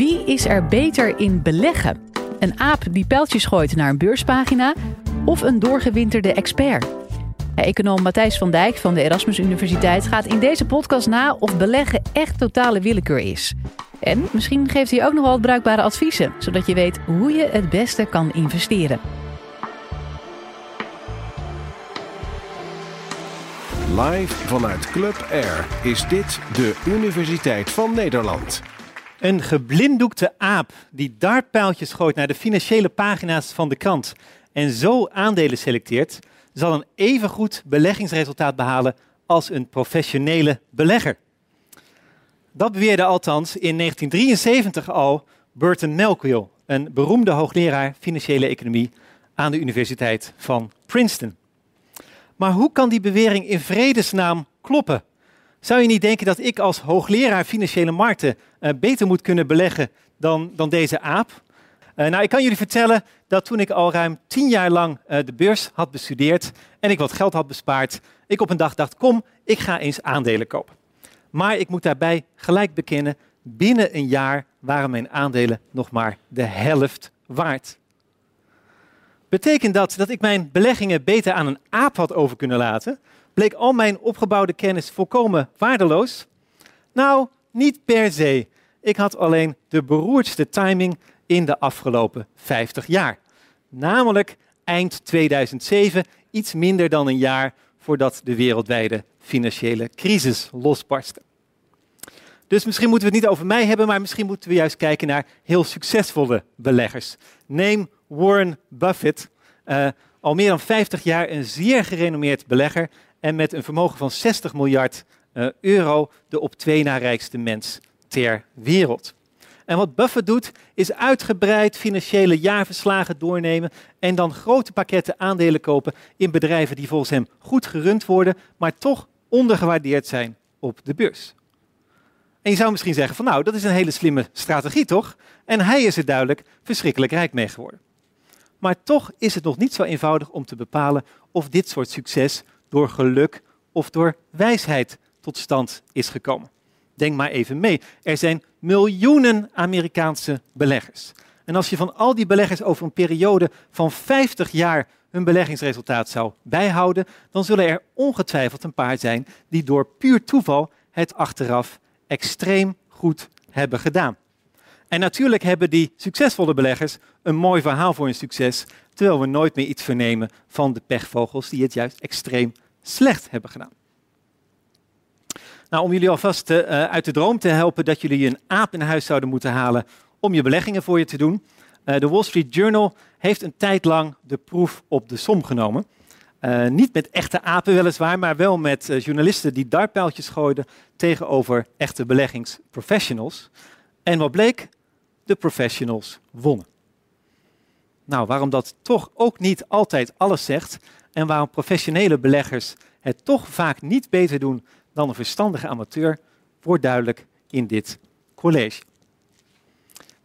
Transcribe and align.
Wie 0.00 0.24
is 0.24 0.46
er 0.46 0.66
beter 0.66 1.18
in 1.18 1.42
beleggen? 1.42 1.98
Een 2.38 2.60
aap 2.60 2.82
die 2.90 3.06
pijltjes 3.06 3.44
gooit 3.44 3.76
naar 3.76 3.88
een 3.88 3.98
beurspagina 3.98 4.74
of 5.24 5.42
een 5.42 5.58
doorgewinterde 5.58 6.32
expert? 6.32 6.86
Econoom 7.54 8.02
Matthijs 8.02 8.38
van 8.38 8.50
Dijk 8.50 8.76
van 8.76 8.94
de 8.94 9.02
Erasmus 9.02 9.38
Universiteit 9.38 10.06
gaat 10.06 10.26
in 10.26 10.38
deze 10.38 10.66
podcast 10.66 11.06
na 11.06 11.36
of 11.38 11.56
beleggen 11.56 12.02
echt 12.12 12.38
totale 12.38 12.80
willekeur 12.80 13.18
is. 13.18 13.54
En 13.98 14.28
misschien 14.32 14.68
geeft 14.68 14.90
hij 14.90 15.06
ook 15.06 15.12
nog 15.12 15.24
wel 15.24 15.38
bruikbare 15.38 15.82
adviezen, 15.82 16.32
zodat 16.38 16.66
je 16.66 16.74
weet 16.74 16.98
hoe 17.06 17.32
je 17.32 17.48
het 17.52 17.70
beste 17.70 18.04
kan 18.04 18.32
investeren. 18.32 19.00
Live 23.96 24.34
vanuit 24.46 24.90
Club 24.90 25.26
Air 25.32 25.66
is 25.82 26.04
dit 26.08 26.38
de 26.52 26.74
Universiteit 26.86 27.70
van 27.70 27.94
Nederland. 27.94 28.62
Een 29.20 29.42
geblinddoekte 29.42 30.34
aap 30.38 30.72
die 30.90 31.14
dartpijltjes 31.18 31.92
gooit 31.92 32.16
naar 32.16 32.26
de 32.26 32.34
financiële 32.34 32.88
pagina's 32.88 33.52
van 33.52 33.68
de 33.68 33.76
krant 33.76 34.12
en 34.52 34.70
zo 34.70 35.08
aandelen 35.08 35.58
selecteert, 35.58 36.18
zal 36.52 36.74
een 36.74 36.84
even 36.94 37.28
goed 37.28 37.62
beleggingsresultaat 37.64 38.56
behalen 38.56 38.94
als 39.26 39.50
een 39.50 39.68
professionele 39.68 40.60
belegger. 40.70 41.16
Dat 42.52 42.72
beweerde 42.72 43.04
althans 43.04 43.56
in 43.56 43.78
1973 43.78 44.90
al 44.90 45.26
Burton 45.52 45.94
Malkiel, 45.94 46.50
een 46.66 46.88
beroemde 46.92 47.30
hoogleraar 47.30 47.94
financiële 47.98 48.46
economie 48.46 48.90
aan 49.34 49.52
de 49.52 49.58
Universiteit 49.58 50.32
van 50.36 50.72
Princeton. 50.86 51.36
Maar 52.36 52.52
hoe 52.52 52.72
kan 52.72 52.88
die 52.88 53.00
bewering 53.00 53.48
in 53.48 53.60
vredesnaam 53.60 54.46
kloppen? 54.60 55.02
Zou 55.60 55.80
je 55.80 55.86
niet 55.86 56.00
denken 56.00 56.26
dat 56.26 56.38
ik 56.38 56.58
als 56.58 56.80
hoogleraar 56.80 57.44
financiële 57.44 57.90
markten 57.90 58.36
uh, 58.60 58.70
beter 58.76 59.06
moet 59.06 59.22
kunnen 59.22 59.46
beleggen 59.46 59.90
dan, 60.16 60.52
dan 60.54 60.68
deze 60.68 61.00
aap? 61.00 61.42
Uh, 61.96 62.06
nou, 62.06 62.22
ik 62.22 62.28
kan 62.28 62.42
jullie 62.42 62.56
vertellen 62.56 63.04
dat 63.26 63.44
toen 63.44 63.60
ik 63.60 63.70
al 63.70 63.92
ruim 63.92 64.18
tien 64.26 64.48
jaar 64.48 64.70
lang 64.70 64.98
uh, 65.08 65.18
de 65.24 65.32
beurs 65.32 65.70
had 65.72 65.90
bestudeerd 65.90 66.52
en 66.80 66.90
ik 66.90 66.98
wat 66.98 67.12
geld 67.12 67.32
had 67.32 67.46
bespaard, 67.46 68.00
ik 68.26 68.40
op 68.40 68.50
een 68.50 68.56
dag 68.56 68.74
dacht, 68.74 68.96
kom, 68.96 69.24
ik 69.44 69.58
ga 69.58 69.78
eens 69.78 70.02
aandelen 70.02 70.46
kopen. 70.46 70.74
Maar 71.30 71.56
ik 71.56 71.68
moet 71.68 71.82
daarbij 71.82 72.24
gelijk 72.34 72.74
bekennen, 72.74 73.16
binnen 73.42 73.96
een 73.96 74.06
jaar 74.06 74.44
waren 74.58 74.90
mijn 74.90 75.10
aandelen 75.10 75.60
nog 75.70 75.90
maar 75.90 76.16
de 76.28 76.42
helft 76.42 77.10
waard. 77.26 77.78
Betekent 79.28 79.74
dat 79.74 79.94
dat 79.96 80.08
ik 80.08 80.20
mijn 80.20 80.48
beleggingen 80.52 81.04
beter 81.04 81.32
aan 81.32 81.46
een 81.46 81.58
aap 81.68 81.96
had 81.96 82.14
over 82.14 82.36
kunnen 82.36 82.58
laten? 82.58 82.98
Bleek 83.40 83.54
al 83.54 83.72
mijn 83.72 83.98
opgebouwde 83.98 84.52
kennis 84.52 84.90
volkomen 84.90 85.48
waardeloos? 85.58 86.26
Nou, 86.92 87.28
niet 87.50 87.84
per 87.84 88.12
se. 88.12 88.48
Ik 88.80 88.96
had 88.96 89.16
alleen 89.16 89.56
de 89.68 89.82
beroerdste 89.82 90.48
timing 90.48 90.98
in 91.26 91.44
de 91.44 91.58
afgelopen 91.58 92.26
50 92.34 92.86
jaar. 92.86 93.18
Namelijk 93.68 94.36
eind 94.64 95.04
2007, 95.04 96.04
iets 96.30 96.54
minder 96.54 96.88
dan 96.88 97.06
een 97.06 97.16
jaar 97.16 97.54
voordat 97.78 98.20
de 98.24 98.36
wereldwijde 98.36 99.04
financiële 99.18 99.90
crisis 99.94 100.48
losbarstte. 100.52 101.22
Dus 102.46 102.64
misschien 102.64 102.88
moeten 102.88 103.08
we 103.08 103.14
het 103.14 103.24
niet 103.24 103.32
over 103.32 103.46
mij 103.46 103.66
hebben, 103.66 103.86
maar 103.86 104.00
misschien 104.00 104.26
moeten 104.26 104.48
we 104.48 104.54
juist 104.54 104.76
kijken 104.76 105.08
naar 105.08 105.26
heel 105.42 105.64
succesvolle 105.64 106.44
beleggers. 106.56 107.16
Neem 107.46 107.90
Warren 108.06 108.58
Buffett, 108.68 109.28
uh, 109.66 109.88
al 110.20 110.34
meer 110.34 110.48
dan 110.48 110.60
50 110.60 111.02
jaar 111.02 111.30
een 111.30 111.44
zeer 111.44 111.84
gerenommeerd 111.84 112.46
belegger 112.46 112.90
en 113.20 113.34
met 113.34 113.52
een 113.52 113.62
vermogen 113.62 113.98
van 113.98 114.10
60 114.10 114.54
miljard 114.54 115.04
uh, 115.34 115.48
euro 115.60 116.10
de 116.28 116.40
op 116.40 116.54
twee 116.54 116.82
na 116.82 116.96
rijkste 116.96 117.38
mens 117.38 117.78
ter 118.08 118.44
wereld. 118.54 119.14
En 119.64 119.76
wat 119.76 119.94
Buffett 119.94 120.26
doet, 120.26 120.52
is 120.74 120.92
uitgebreid 120.92 121.76
financiële 121.76 122.38
jaarverslagen 122.38 123.18
doornemen 123.18 123.70
en 123.98 124.14
dan 124.14 124.34
grote 124.34 124.72
pakketten 124.72 125.14
aandelen 125.18 125.60
kopen 125.60 125.92
in 126.16 126.30
bedrijven 126.30 126.76
die 126.76 126.88
volgens 126.88 127.10
hem 127.10 127.28
goed 127.38 127.66
gerund 127.66 128.06
worden, 128.06 128.36
maar 128.56 128.74
toch 128.78 129.08
ondergewaardeerd 129.28 130.06
zijn 130.06 130.36
op 130.58 130.78
de 130.84 130.94
beurs. 130.94 131.34
En 132.42 132.50
je 132.50 132.56
zou 132.56 132.70
misschien 132.70 132.94
zeggen 132.94 133.16
van 133.16 133.24
nou, 133.24 133.42
dat 133.42 133.54
is 133.54 133.64
een 133.64 133.70
hele 133.70 133.90
slimme 133.90 134.28
strategie 134.32 134.84
toch? 134.84 135.16
En 135.44 135.60
hij 135.60 135.82
is 135.82 135.96
er 135.96 136.04
duidelijk 136.04 136.42
verschrikkelijk 136.62 137.12
rijk 137.12 137.32
mee 137.32 137.48
geworden. 137.48 137.80
Maar 138.58 138.82
toch 138.82 139.10
is 139.18 139.34
het 139.34 139.44
nog 139.44 139.56
niet 139.56 139.74
zo 139.74 139.82
eenvoudig 139.82 140.30
om 140.30 140.44
te 140.44 140.56
bepalen 140.56 141.04
of 141.32 141.48
dit 141.48 141.68
soort 141.68 141.90
succes 141.90 142.42
door 142.70 142.88
geluk 142.88 143.42
of 143.72 143.90
door 143.90 144.16
wijsheid 144.30 144.98
tot 145.20 145.36
stand 145.36 145.82
is 145.92 146.08
gekomen. 146.08 146.50
Denk 146.94 147.16
maar 147.16 147.30
even 147.30 147.60
mee. 147.60 147.80
Er 148.02 148.16
zijn 148.16 148.42
miljoenen 148.58 149.50
Amerikaanse 149.54 150.40
beleggers. 150.52 151.12
En 151.44 151.56
als 151.56 151.70
je 151.70 151.76
van 151.76 151.96
al 151.96 152.14
die 152.14 152.26
beleggers 152.26 152.62
over 152.62 152.84
een 152.84 152.92
periode 152.92 153.50
van 153.70 153.90
50 153.90 154.50
jaar 154.50 154.88
hun 155.10 155.24
beleggingsresultaat 155.24 156.08
zou 156.08 156.32
bijhouden, 156.42 157.04
dan 157.30 157.44
zullen 157.44 157.68
er 157.68 157.82
ongetwijfeld 157.94 158.64
een 158.64 158.74
paar 158.74 158.98
zijn 158.98 159.26
die 159.48 159.62
door 159.62 159.86
puur 159.86 160.24
toeval 160.24 160.70
het 160.90 161.14
achteraf 161.14 161.80
extreem 162.06 162.76
goed 162.88 163.28
hebben 163.50 163.78
gedaan. 163.78 164.16
En 164.90 165.00
natuurlijk 165.00 165.42
hebben 165.42 165.70
die 165.70 165.92
succesvolle 165.96 166.54
beleggers 166.54 166.98
een 167.22 167.36
mooi 167.36 167.62
verhaal 167.62 167.94
voor 167.94 168.04
hun 168.04 168.14
succes, 168.14 168.66
terwijl 168.94 169.20
we 169.20 169.26
nooit 169.26 169.54
meer 169.54 169.66
iets 169.66 169.82
vernemen 169.82 170.30
van 170.48 170.72
de 170.72 170.82
pechvogels 170.86 171.48
die 171.48 171.62
het 171.62 171.72
juist 171.72 172.00
extreem 172.00 172.52
slecht 172.82 173.30
hebben 173.30 173.50
gedaan. 173.50 173.70
Nou, 175.68 175.84
om 175.84 175.92
jullie 175.92 176.10
alvast 176.10 176.50
uh, 176.50 176.58
uit 176.84 177.04
de 177.04 177.12
droom 177.12 177.38
te 177.38 177.48
helpen 177.48 177.84
dat 177.84 178.00
jullie 178.00 178.26
een 178.26 178.38
aap 178.46 178.74
in 178.74 178.80
huis 178.80 179.04
zouden 179.04 179.28
moeten 179.28 179.50
halen 179.50 179.84
om 180.20 180.34
je 180.34 180.42
beleggingen 180.42 180.82
voor 180.82 180.98
je 180.98 181.04
te 181.04 181.16
doen. 181.16 181.44
Uh, 181.84 181.98
de 181.98 182.08
Wall 182.08 182.22
Street 182.22 182.54
Journal 182.54 182.96
heeft 183.18 183.42
een 183.42 183.54
tijd 183.56 183.84
lang 183.84 184.14
de 184.22 184.36
proef 184.36 184.82
op 184.88 185.08
de 185.08 185.16
som 185.16 185.44
genomen. 185.44 185.86
Niet 186.68 186.92
met 186.92 187.10
echte 187.10 187.42
apen 187.42 187.74
weliswaar, 187.74 188.18
maar 188.18 188.36
wel 188.36 188.58
met 188.58 188.86
journalisten 188.98 189.54
die 189.54 189.68
dartpijltjes 189.68 190.28
gooiden 190.28 190.64
tegenover 190.96 191.66
echte 191.76 192.06
beleggingsprofessionals. 192.06 193.50
En 194.02 194.18
wat 194.18 194.30
bleek? 194.30 194.68
De 195.30 195.36
professionals 195.36 196.18
wonnen. 196.30 196.66
Nou, 198.04 198.26
waarom 198.26 198.50
dat 198.50 198.74
toch 198.82 199.10
ook 199.14 199.38
niet 199.38 199.64
altijd 199.68 200.12
alles 200.16 200.44
zegt 200.44 200.78
en 201.12 201.26
waarom 201.26 201.50
professionele 201.50 202.18
beleggers 202.18 202.74
het 203.00 203.24
toch 203.24 203.48
vaak 203.48 203.82
niet 203.82 204.10
beter 204.10 204.38
doen 204.38 204.66
dan 204.92 205.08
een 205.08 205.14
verstandige 205.14 205.68
amateur, 205.68 206.18
wordt 206.62 206.82
duidelijk 206.82 207.26
in 207.50 207.66
dit 207.66 207.98
college. 208.34 208.82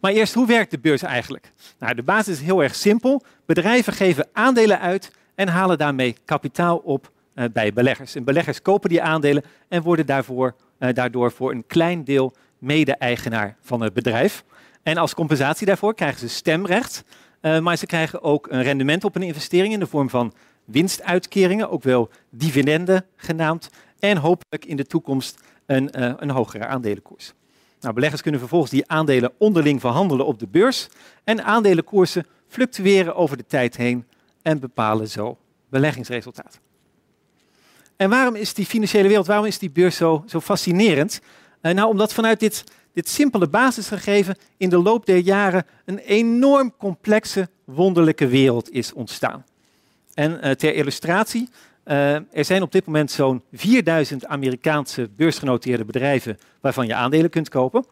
Maar 0.00 0.12
eerst, 0.12 0.34
hoe 0.34 0.46
werkt 0.46 0.70
de 0.70 0.78
beurs 0.78 1.02
eigenlijk? 1.02 1.52
Nou, 1.78 1.94
de 1.94 2.02
basis 2.02 2.34
is 2.34 2.44
heel 2.44 2.62
erg 2.62 2.74
simpel. 2.74 3.22
Bedrijven 3.44 3.92
geven 3.92 4.28
aandelen 4.32 4.80
uit 4.80 5.10
en 5.34 5.48
halen 5.48 5.78
daarmee 5.78 6.16
kapitaal 6.24 6.76
op 6.76 7.10
uh, 7.34 7.44
bij 7.52 7.72
beleggers. 7.72 8.14
En 8.14 8.24
beleggers 8.24 8.62
kopen 8.62 8.88
die 8.88 9.02
aandelen 9.02 9.44
en 9.68 9.82
worden 9.82 10.06
daarvoor, 10.06 10.54
uh, 10.78 10.92
daardoor 10.92 11.32
voor 11.32 11.50
een 11.50 11.66
klein 11.66 12.04
deel 12.04 12.32
mede-eigenaar 12.58 13.56
van 13.60 13.80
het 13.80 13.92
bedrijf. 13.92 14.44
En 14.86 14.96
als 14.96 15.14
compensatie 15.14 15.66
daarvoor 15.66 15.94
krijgen 15.94 16.20
ze 16.20 16.28
stemrecht, 16.28 17.04
uh, 17.42 17.58
maar 17.58 17.76
ze 17.76 17.86
krijgen 17.86 18.22
ook 18.22 18.46
een 18.50 18.62
rendement 18.62 19.04
op 19.04 19.16
een 19.16 19.22
investering 19.22 19.72
in 19.72 19.80
de 19.80 19.86
vorm 19.86 20.10
van 20.10 20.34
winstuitkeringen, 20.64 21.70
ook 21.70 21.82
wel 21.82 22.10
dividenden 22.30 23.04
genaamd, 23.16 23.70
en 23.98 24.16
hopelijk 24.16 24.64
in 24.64 24.76
de 24.76 24.86
toekomst 24.86 25.40
een, 25.66 25.90
uh, 25.98 26.12
een 26.16 26.30
hogere 26.30 26.66
aandelenkoers. 26.66 27.32
Nou, 27.80 27.94
beleggers 27.94 28.22
kunnen 28.22 28.40
vervolgens 28.40 28.70
die 28.70 28.88
aandelen 28.88 29.32
onderling 29.38 29.80
verhandelen 29.80 30.26
op 30.26 30.38
de 30.38 30.46
beurs 30.46 30.88
en 31.24 31.44
aandelenkoersen 31.44 32.26
fluctueren 32.48 33.14
over 33.14 33.36
de 33.36 33.46
tijd 33.46 33.76
heen 33.76 34.06
en 34.42 34.60
bepalen 34.60 35.08
zo 35.08 35.38
beleggingsresultaat. 35.68 36.60
En 37.96 38.10
waarom 38.10 38.34
is 38.34 38.54
die 38.54 38.66
financiële 38.66 39.08
wereld, 39.08 39.26
waarom 39.26 39.46
is 39.46 39.58
die 39.58 39.70
beurs 39.70 39.96
zo, 39.96 40.24
zo 40.26 40.40
fascinerend? 40.40 41.20
Uh, 41.62 41.72
nou, 41.72 41.88
omdat 41.88 42.12
vanuit 42.12 42.40
dit, 42.40 42.64
dit 42.96 43.08
simpele 43.08 43.48
basisgegeven 43.48 44.36
in 44.56 44.68
de 44.68 44.78
loop 44.82 45.06
der 45.06 45.18
jaren 45.18 45.66
een 45.84 45.98
enorm 45.98 46.72
complexe, 46.76 47.48
wonderlijke 47.64 48.26
wereld 48.26 48.70
is 48.70 48.92
ontstaan. 48.92 49.44
En 50.14 50.40
uh, 50.44 50.50
ter 50.50 50.74
illustratie, 50.74 51.48
uh, 51.84 52.14
er 52.14 52.44
zijn 52.44 52.62
op 52.62 52.72
dit 52.72 52.86
moment 52.86 53.10
zo'n 53.10 53.42
4000 53.52 54.26
Amerikaanse 54.26 55.10
beursgenoteerde 55.16 55.84
bedrijven 55.84 56.38
waarvan 56.60 56.86
je 56.86 56.94
aandelen 56.94 57.30
kunt 57.30 57.48
kopen. 57.48 57.84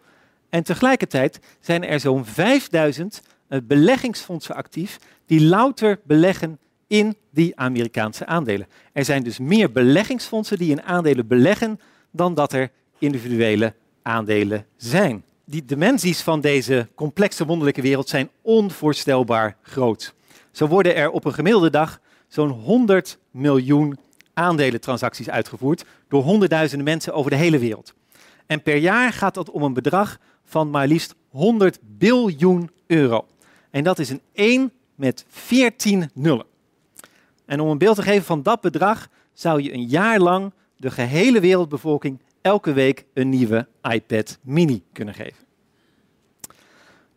En 0.48 0.62
tegelijkertijd 0.62 1.40
zijn 1.60 1.84
er 1.84 2.00
zo'n 2.00 2.24
5000 2.24 3.22
uh, 3.48 3.58
beleggingsfondsen 3.62 4.54
actief 4.54 4.98
die 5.26 5.42
louter 5.42 6.00
beleggen 6.04 6.58
in 6.86 7.16
die 7.30 7.58
Amerikaanse 7.58 8.26
aandelen. 8.26 8.66
Er 8.92 9.04
zijn 9.04 9.22
dus 9.22 9.38
meer 9.38 9.72
beleggingsfondsen 9.72 10.58
die 10.58 10.70
in 10.70 10.82
aandelen 10.82 11.26
beleggen 11.26 11.80
dan 12.10 12.34
dat 12.34 12.52
er 12.52 12.70
individuele 12.98 13.74
aandelen 14.04 14.66
zijn. 14.76 15.24
Die 15.44 15.64
dimensies 15.64 16.22
van 16.22 16.40
deze 16.40 16.88
complexe 16.94 17.46
wonderlijke 17.46 17.82
wereld 17.82 18.08
zijn 18.08 18.30
onvoorstelbaar 18.42 19.56
groot. 19.62 20.14
Zo 20.50 20.66
worden 20.66 20.94
er 20.94 21.10
op 21.10 21.24
een 21.24 21.34
gemiddelde 21.34 21.70
dag 21.70 22.00
zo'n 22.28 22.48
100 22.48 23.18
miljoen 23.30 23.98
aandelentransacties 24.34 25.30
uitgevoerd 25.30 25.84
door 26.08 26.22
honderdduizenden 26.22 26.86
mensen 26.86 27.14
over 27.14 27.30
de 27.30 27.36
hele 27.36 27.58
wereld. 27.58 27.94
En 28.46 28.62
per 28.62 28.76
jaar 28.76 29.12
gaat 29.12 29.34
dat 29.34 29.50
om 29.50 29.62
een 29.62 29.72
bedrag 29.72 30.18
van 30.44 30.70
maar 30.70 30.86
liefst 30.86 31.14
100 31.28 31.78
biljoen 31.82 32.70
euro. 32.86 33.26
En 33.70 33.84
dat 33.84 33.98
is 33.98 34.10
een 34.10 34.20
1 34.32 34.72
met 34.94 35.24
14 35.28 36.10
nullen. 36.14 36.46
En 37.46 37.60
om 37.60 37.68
een 37.68 37.78
beeld 37.78 37.96
te 37.96 38.02
geven 38.02 38.24
van 38.24 38.42
dat 38.42 38.60
bedrag 38.60 39.08
zou 39.32 39.62
je 39.62 39.72
een 39.72 39.86
jaar 39.88 40.18
lang 40.18 40.52
de 40.76 40.90
gehele 40.90 41.40
wereldbevolking 41.40 42.20
elke 42.44 42.72
week 42.72 43.04
een 43.14 43.28
nieuwe 43.28 43.66
iPad 43.82 44.38
mini 44.42 44.82
kunnen 44.92 45.14
geven. 45.14 45.44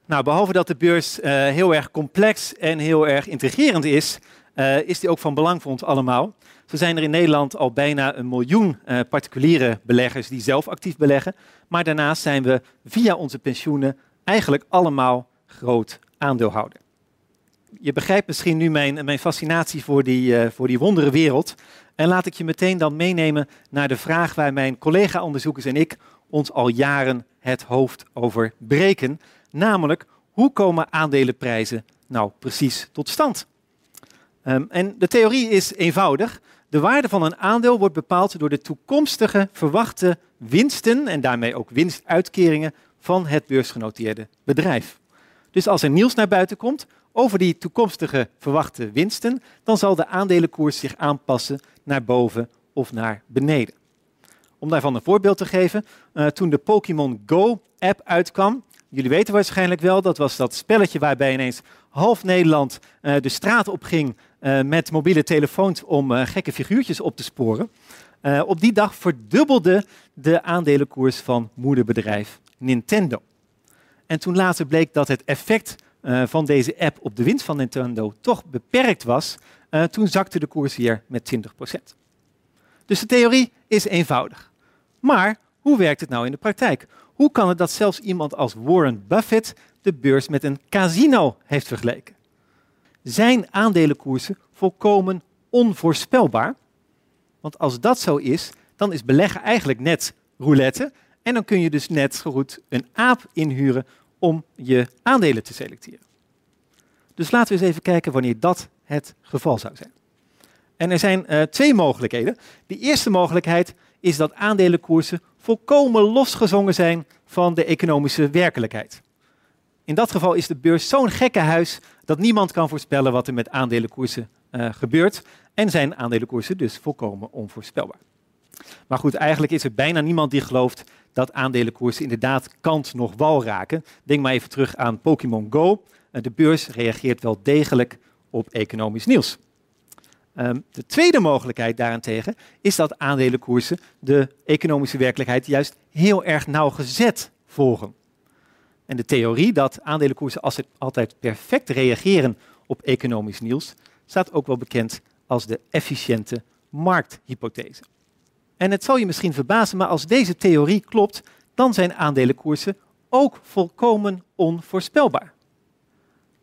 Nou, 0.05 0.23
behalve 0.23 0.53
dat 0.53 0.67
de 0.67 0.75
beurs 0.75 1.19
uh, 1.19 1.25
heel 1.31 1.75
erg 1.75 1.91
complex 1.91 2.55
en 2.55 2.79
heel 2.79 3.07
erg 3.07 3.27
intrigerend 3.27 3.85
is, 3.85 4.19
uh, 4.55 4.81
is 4.81 4.99
die 4.99 5.09
ook 5.09 5.19
van 5.19 5.33
belang 5.33 5.61
voor 5.61 5.71
ons 5.71 5.83
allemaal. 5.83 6.35
Zo 6.65 6.77
zijn 6.77 6.97
er 6.97 7.03
in 7.03 7.09
Nederland 7.09 7.55
al 7.55 7.71
bijna 7.71 8.15
een 8.15 8.29
miljoen 8.29 8.77
uh, 8.85 8.99
particuliere 9.09 9.79
beleggers 9.83 10.27
die 10.27 10.41
zelf 10.41 10.67
actief 10.67 10.97
beleggen. 10.97 11.35
Maar 11.67 11.83
daarnaast 11.83 12.21
zijn 12.21 12.43
we 12.43 12.61
via 12.85 13.15
onze 13.15 13.39
pensioenen 13.39 13.97
eigenlijk 14.23 14.63
allemaal 14.69 15.29
groot 15.45 15.99
aandeelhouder. 16.17 16.79
Je 17.79 17.93
begrijpt 17.93 18.27
misschien 18.27 18.57
nu 18.57 18.69
mijn, 18.69 19.05
mijn 19.05 19.19
fascinatie 19.19 19.83
voor 19.83 20.03
die, 20.03 20.43
uh, 20.43 20.49
voor 20.49 20.67
die 20.67 20.79
wondere 20.79 21.09
wereld. 21.09 21.55
En 21.95 22.07
laat 22.07 22.25
ik 22.25 22.33
je 22.33 22.43
meteen 22.43 22.77
dan 22.77 22.95
meenemen 22.95 23.47
naar 23.69 23.87
de 23.87 23.97
vraag 23.97 24.35
waar 24.35 24.53
mijn 24.53 24.77
collega-onderzoekers 24.77 25.65
en 25.65 25.75
ik 25.75 25.97
ons 26.29 26.51
al 26.51 26.67
jaren 26.67 27.25
het 27.39 27.63
hoofd 27.63 28.03
over 28.13 28.53
breken. 28.57 29.19
Namelijk, 29.51 30.05
hoe 30.31 30.51
komen 30.51 30.93
aandelenprijzen 30.93 31.85
nou 32.07 32.31
precies 32.39 32.89
tot 32.91 33.09
stand? 33.09 33.47
Um, 34.43 34.65
en 34.69 34.95
de 34.97 35.07
theorie 35.07 35.49
is 35.49 35.73
eenvoudig. 35.73 36.41
De 36.69 36.79
waarde 36.79 37.09
van 37.09 37.23
een 37.23 37.37
aandeel 37.37 37.79
wordt 37.79 37.93
bepaald 37.93 38.39
door 38.39 38.49
de 38.49 38.61
toekomstige 38.61 39.49
verwachte 39.51 40.17
winsten 40.37 41.07
en 41.07 41.21
daarmee 41.21 41.55
ook 41.55 41.69
winstuitkeringen 41.69 42.73
van 42.99 43.27
het 43.27 43.45
beursgenoteerde 43.45 44.27
bedrijf. 44.43 44.99
Dus 45.51 45.67
als 45.67 45.83
er 45.83 45.89
nieuws 45.89 46.13
naar 46.13 46.27
buiten 46.27 46.57
komt 46.57 46.87
over 47.19 47.37
die 47.37 47.57
toekomstige 47.57 48.29
verwachte 48.39 48.91
winsten, 48.91 49.41
dan 49.63 49.77
zal 49.77 49.95
de 49.95 50.07
aandelenkoers 50.07 50.79
zich 50.79 50.95
aanpassen 50.97 51.59
naar 51.83 52.03
boven 52.03 52.49
of 52.73 52.93
naar 52.93 53.21
beneden. 53.27 53.75
Om 54.59 54.69
daarvan 54.69 54.95
een 54.95 55.01
voorbeeld 55.01 55.37
te 55.37 55.45
geven, 55.45 55.85
uh, 56.13 56.25
toen 56.27 56.49
de 56.49 56.57
Pokémon 56.57 57.23
Go-app 57.25 58.01
uitkwam, 58.03 58.63
jullie 58.89 59.09
weten 59.09 59.33
waarschijnlijk 59.33 59.81
wel, 59.81 60.01
dat 60.01 60.17
was 60.17 60.35
dat 60.35 60.53
spelletje 60.53 60.99
waarbij 60.99 61.33
ineens 61.33 61.61
half 61.89 62.23
Nederland 62.23 62.79
uh, 63.01 63.15
de 63.19 63.29
straat 63.29 63.67
op 63.67 63.83
ging 63.83 64.15
uh, 64.41 64.61
met 64.61 64.91
mobiele 64.91 65.23
telefoons 65.23 65.83
om 65.83 66.11
gekke 66.11 66.53
figuurtjes 66.53 67.01
op 67.01 67.15
te 67.15 67.23
sporen. 67.23 67.69
op 68.45 68.59
die 68.59 68.73
dag 68.73 68.95
verdubbelde 68.95 69.85
de 70.13 70.43
aandelenkoers 70.43 71.17
van 71.17 71.49
moederbedrijf 71.53 72.39
Nintendo. 72.57 73.21
En 74.05 74.19
toen 74.19 74.35
later 74.35 74.65
bleek 74.65 74.93
dat 74.93 75.07
het 75.07 75.23
effect 75.23 75.75
uh, 76.01 76.27
van 76.27 76.45
deze 76.45 76.75
app 76.79 76.97
op 77.01 77.15
de 77.15 77.23
winst 77.23 77.45
van 77.45 77.57
Nintendo 77.57 78.13
toch 78.21 78.45
beperkt 78.45 79.03
was, 79.03 79.37
uh, 79.71 79.83
toen 79.83 80.07
zakte 80.07 80.39
de 80.39 80.47
koers 80.47 80.77
weer 80.77 81.03
met 81.07 81.35
20%. 81.35 81.95
Dus 82.85 82.99
de 82.99 83.05
theorie 83.05 83.51
is 83.67 83.85
eenvoudig. 83.85 84.51
Maar 84.99 85.39
hoe 85.59 85.77
werkt 85.77 86.01
het 86.01 86.09
nou 86.09 86.25
in 86.25 86.31
de 86.31 86.37
praktijk? 86.37 86.87
Hoe 87.13 87.31
kan 87.31 87.49
het 87.49 87.57
dat 87.57 87.71
zelfs 87.71 87.99
iemand 87.99 88.35
als 88.35 88.53
Warren 88.53 89.07
Buffett 89.07 89.53
de 89.81 89.93
beurs 89.93 90.27
met 90.27 90.43
een 90.43 90.59
casino 90.69 91.37
heeft 91.45 91.67
vergeleken? 91.67 92.15
Zijn 93.03 93.53
aandelenkoersen 93.53 94.37
volkomen 94.53 95.21
onvoorspelbaar? 95.49 96.55
Want 97.41 97.59
als 97.59 97.79
dat 97.79 97.99
zo 97.99 98.15
is, 98.15 98.49
dan 98.75 98.93
is 98.93 99.05
beleggen 99.05 99.41
eigenlijk 99.41 99.79
net 99.79 100.13
roulette 100.37 100.91
en 101.23 101.33
dan 101.33 101.45
kun 101.45 101.59
je 101.59 101.69
dus 101.69 101.89
net 101.89 102.15
zo 102.15 102.31
goed 102.31 102.59
een 102.69 102.87
aap 102.93 103.25
inhuren 103.33 103.85
om 104.19 104.43
je 104.55 104.87
aandelen 105.03 105.43
te 105.43 105.53
selecteren. 105.53 106.05
Dus 107.13 107.31
laten 107.31 107.53
we 107.53 107.59
eens 107.59 107.69
even 107.69 107.81
kijken 107.81 108.11
wanneer 108.11 108.39
dat 108.39 108.67
het 108.83 109.15
geval 109.21 109.57
zou 109.57 109.75
zijn. 109.75 109.91
En 110.77 110.91
er 110.91 110.99
zijn 110.99 111.25
uh, 111.29 111.41
twee 111.41 111.73
mogelijkheden. 111.73 112.37
De 112.67 112.77
eerste 112.77 113.09
mogelijkheid 113.09 113.73
is 113.99 114.17
dat 114.17 114.33
aandelenkoersen 114.33 115.21
volkomen 115.37 116.01
losgezongen 116.01 116.73
zijn 116.73 117.05
van 117.25 117.53
de 117.53 117.65
economische 117.65 118.29
werkelijkheid. 118.29 119.01
In 119.83 119.95
dat 119.95 120.11
geval 120.11 120.33
is 120.33 120.47
de 120.47 120.55
beurs 120.55 120.89
zo'n 120.89 121.09
gekke 121.09 121.39
huis 121.39 121.79
dat 122.05 122.19
niemand 122.19 122.51
kan 122.51 122.69
voorspellen 122.69 123.11
wat 123.11 123.27
er 123.27 123.33
met 123.33 123.49
aandelenkoersen 123.49 124.29
uh, 124.51 124.73
gebeurt. 124.73 125.21
En 125.53 125.69
zijn 125.69 125.95
aandelenkoersen 125.95 126.57
dus 126.57 126.77
volkomen 126.77 127.31
onvoorspelbaar. 127.31 127.99
Maar 128.87 128.97
goed, 128.97 129.13
eigenlijk 129.13 129.51
is 129.51 129.63
er 129.63 129.73
bijna 129.73 130.01
niemand 130.01 130.31
die 130.31 130.41
gelooft 130.41 130.83
dat 131.13 131.33
aandelenkoersen 131.33 132.03
inderdaad 132.03 132.49
kant 132.61 132.93
nog 132.93 133.13
wal 133.17 133.43
raken. 133.43 133.83
Denk 134.03 134.21
maar 134.21 134.33
even 134.33 134.49
terug 134.49 134.75
aan 134.75 135.01
Pokémon 135.01 135.47
Go. 135.49 135.83
Eh, 136.11 136.21
de 136.21 136.31
beurs 136.31 136.67
reageert 136.67 137.23
wel 137.23 137.39
degelijk 137.43 137.97
op 138.29 138.49
economisch 138.49 139.05
nieuws. 139.05 139.37
Um, 140.35 140.63
de 140.71 140.85
tweede 140.85 141.19
mogelijkheid 141.19 141.77
daarentegen 141.77 142.35
is 142.61 142.75
dat 142.75 142.99
aandelenkoersen 142.99 143.79
de 143.99 144.27
economische 144.45 144.97
werkelijkheid 144.97 145.45
juist 145.45 145.75
heel 145.89 146.23
erg 146.23 146.47
nauwgezet 146.47 147.31
volgen. 147.45 147.93
En 148.85 148.97
de 148.97 149.05
theorie 149.05 149.53
dat 149.53 149.81
aandelenkoersen 149.81 150.41
altijd 150.77 151.15
perfect 151.19 151.69
reageren 151.69 152.37
op 152.67 152.81
economisch 152.81 153.39
nieuws, 153.39 153.73
staat 154.05 154.33
ook 154.33 154.47
wel 154.47 154.57
bekend 154.57 155.01
als 155.27 155.45
de 155.45 155.59
efficiënte 155.69 156.43
markthypothese. 156.69 157.83
En 158.57 158.71
het 158.71 158.83
zal 158.83 158.97
je 158.97 159.05
misschien 159.05 159.33
verbazen, 159.33 159.77
maar 159.77 159.87
als 159.87 160.05
deze 160.05 160.35
theorie 160.35 160.79
klopt, 160.79 161.23
dan 161.53 161.73
zijn 161.73 161.93
aandelenkoersen 161.93 162.77
ook 163.09 163.39
volkomen 163.41 164.23
onvoorspelbaar. 164.35 165.33